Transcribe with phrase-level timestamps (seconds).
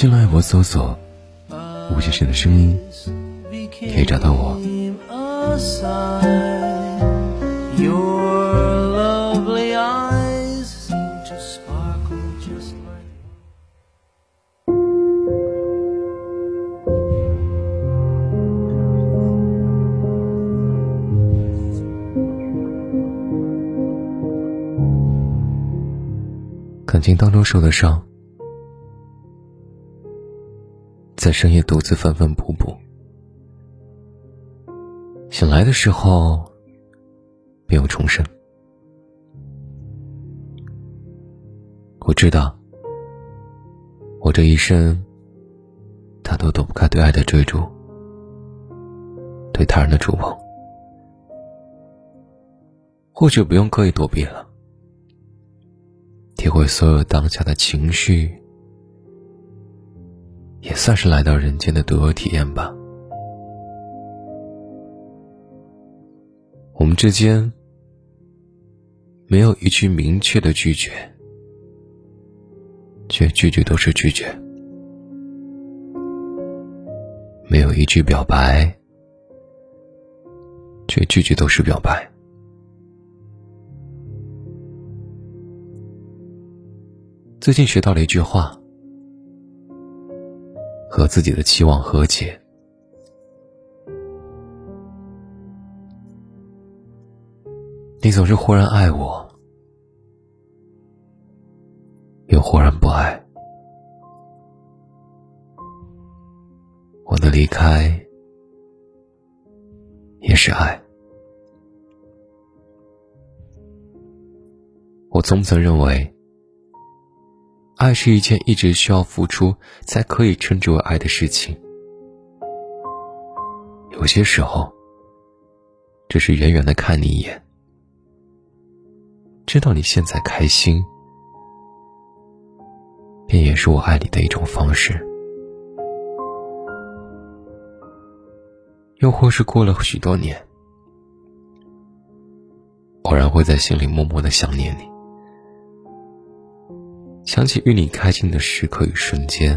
[0.00, 0.96] 新浪微博搜索
[1.90, 2.78] “吴先生的声音”，
[3.80, 4.56] 可以找到我。
[26.86, 28.08] 感情当中受的伤。
[31.18, 32.76] 在深夜独自缝缝补补，
[35.30, 36.48] 醒来的时候，
[37.66, 38.24] 便又重生。
[42.06, 42.56] 我知道，
[44.20, 44.96] 我这一生，
[46.22, 47.66] 他都躲不开对爱的追逐，
[49.52, 50.38] 对他人的触碰，
[53.10, 54.48] 或许不用刻意躲避了。
[56.36, 58.37] 体会所有当下的情绪，
[60.60, 62.74] 也算是来到人间的独有体验吧。
[66.74, 67.52] 我们之间
[69.26, 70.90] 没有一句明确的拒绝，
[73.08, 74.26] 却句句都是拒绝；
[77.48, 78.74] 没有一句表白，
[80.88, 82.10] 却句句都是表白。
[87.40, 88.57] 最近学到了一句话：
[90.98, 92.36] 和自己的期望和解。
[98.02, 99.24] 你总是忽然爱我，
[102.26, 103.24] 又忽然不爱。
[107.04, 108.04] 我的离开
[110.18, 110.82] 也是爱。
[115.10, 116.17] 我从不曾认为。
[117.78, 121.56] 爱是一件一直需要付出才可以称之为爱的事情。
[123.92, 124.72] 有些时候，
[126.08, 127.40] 只是远远的看你一眼，
[129.46, 130.82] 知道你现在开心，
[133.28, 135.00] 便也是我爱你的一种方式。
[138.96, 140.36] 又或是过了许多年，
[143.02, 144.97] 偶然会在心里默默的想念你。
[147.28, 149.54] 想起与你开心的时刻与瞬间，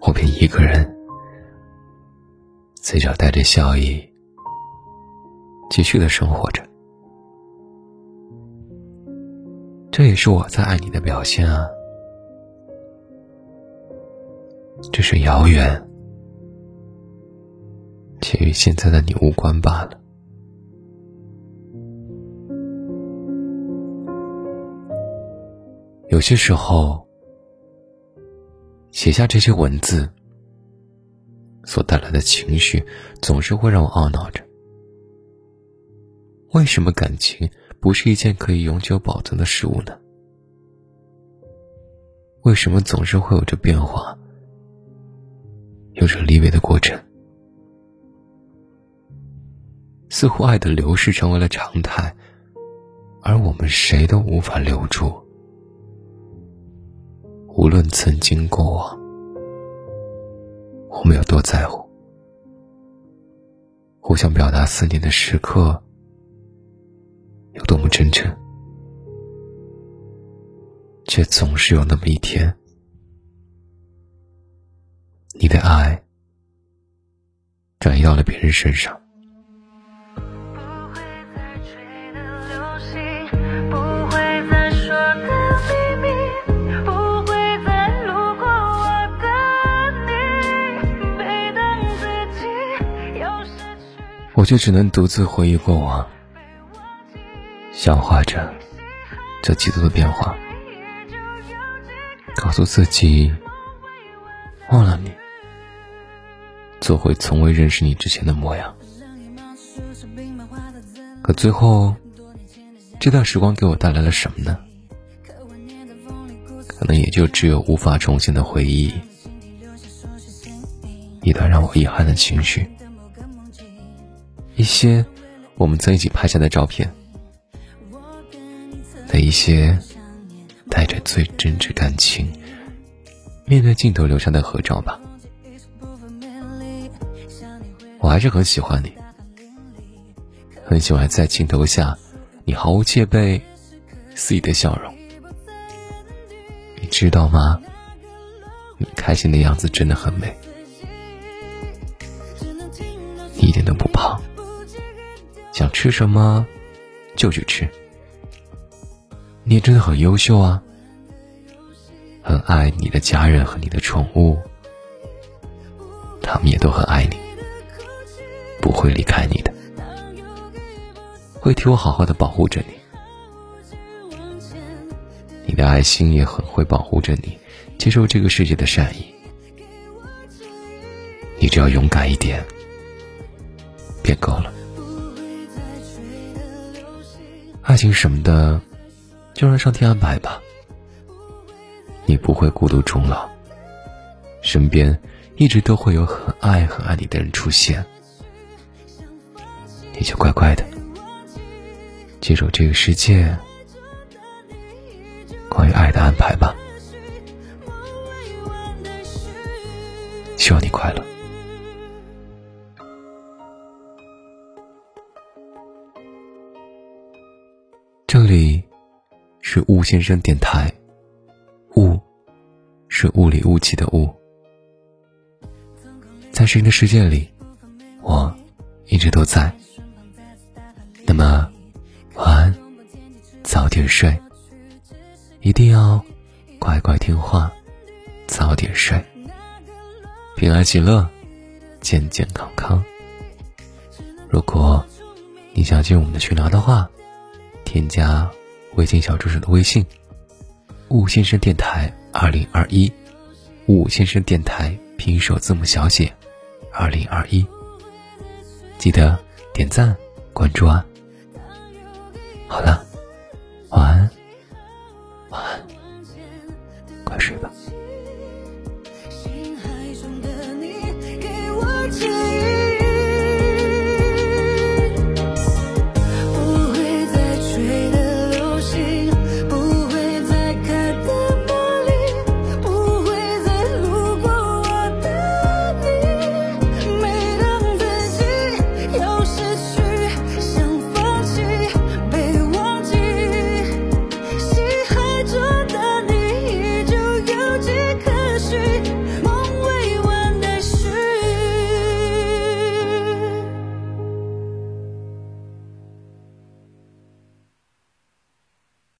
[0.00, 0.92] 我便一个人，
[2.74, 4.04] 嘴角带着笑意，
[5.70, 6.60] 继续的生活着。
[9.92, 11.64] 这也是我在爱你的表现啊，
[14.92, 15.80] 只是遥远，
[18.20, 19.99] 且与现在的你无关罢了。
[26.10, 27.06] 有些时候，
[28.90, 30.10] 写下这些文字
[31.62, 32.84] 所带来的情绪，
[33.22, 34.44] 总是会让我懊恼着：
[36.52, 37.48] 为什么感情
[37.78, 39.96] 不是一件可以永久保存的事物呢？
[42.42, 44.18] 为什么总是会有着变化，
[45.92, 47.00] 有着离别的过程？
[50.08, 52.12] 似乎爱的流逝成为了常态，
[53.22, 55.14] 而我们谁都无法留住。
[57.52, 58.98] 无论曾经过往，
[60.88, 61.84] 我们有多在乎，
[64.00, 65.82] 互相表达思念的时刻
[67.52, 68.34] 有多么真诚，
[71.04, 72.56] 却总是有那么一天，
[75.38, 76.02] 你的爱
[77.78, 78.98] 转移到了别人身上。
[94.40, 96.08] 我却只能独自回忆过往，
[97.74, 98.50] 消化着
[99.42, 100.34] 这极度的变化，
[102.36, 103.30] 告诉自己
[104.70, 105.12] 忘了你，
[106.80, 108.74] 做回从未认识你之前的模样。
[111.22, 111.94] 可最后，
[112.98, 114.58] 这段时光给我带来了什么呢？
[116.66, 118.90] 可能也就只有无法重现的回忆，
[121.20, 122.66] 一段让我遗憾的情绪，
[124.60, 125.06] 一些
[125.54, 126.92] 我们曾一起拍下的照片，
[129.08, 129.78] 的一些
[130.68, 132.30] 带着最真挚感情
[133.46, 135.00] 面对镜头留下的合照吧。
[138.00, 138.92] 我还是很喜欢你，
[140.66, 141.96] 很喜欢在镜头下
[142.44, 143.40] 你毫无戒备、
[144.14, 144.94] 肆意的笑容。
[146.78, 147.58] 你知道吗？
[148.76, 150.36] 你开心的样子真的很美，
[153.34, 154.20] 你一点都不胖，
[155.60, 156.46] 想吃什么
[157.16, 157.68] 就去吃。
[159.44, 160.62] 你也真的很优秀啊，
[162.22, 164.38] 很爱你的家人和你的宠物，
[166.22, 167.18] 他们也都很爱你，
[168.62, 169.52] 不会离开你的，
[171.34, 173.76] 会替我好好的保护着你。
[175.44, 177.38] 你的爱心也很会保护着你，
[177.76, 179.14] 接受这个世界的善意。
[181.38, 182.42] 你只要勇敢一点，
[184.02, 184.50] 便够了。
[187.70, 188.60] 爱情什么的，
[189.32, 190.42] 就让上天安排吧。
[192.04, 193.30] 你不会孤独终老，
[194.42, 195.00] 身边
[195.36, 197.86] 一直都会有很爱很爱你的人出现。
[199.96, 200.64] 你就乖乖的
[202.20, 203.38] 接受这个世界。
[205.48, 206.56] 关于爱的安排吧，
[210.36, 211.09] 希望你快乐。
[218.22, 218.62] 这里
[219.40, 220.70] 是雾先生电台，
[221.74, 221.98] 雾
[222.86, 224.14] 是雾里雾气的雾，
[226.30, 227.30] 在声音的世界里，
[228.02, 228.30] 我
[228.84, 229.50] 一直都在。
[231.06, 231.50] 那么，
[232.14, 232.54] 晚安，
[233.42, 234.14] 早点睡。
[235.40, 236.04] 一定要
[236.58, 237.50] 乖乖听话，
[238.26, 239.02] 早点睡，
[240.36, 241.08] 平安喜乐，
[241.80, 242.84] 健健康康。
[244.28, 244.84] 如果
[245.54, 246.90] 你想进我们的群聊的话，
[247.70, 248.28] 添加
[248.74, 249.86] 微信小助手的微信
[250.90, 252.92] “雾先生电台二零二一”，
[253.66, 256.12] 雾先生电台拼首字母小写
[256.74, 257.46] “二零二一”，
[258.76, 259.16] 记得
[259.54, 259.96] 点赞
[260.32, 260.84] 关注啊。
[262.48, 262.84] 好了，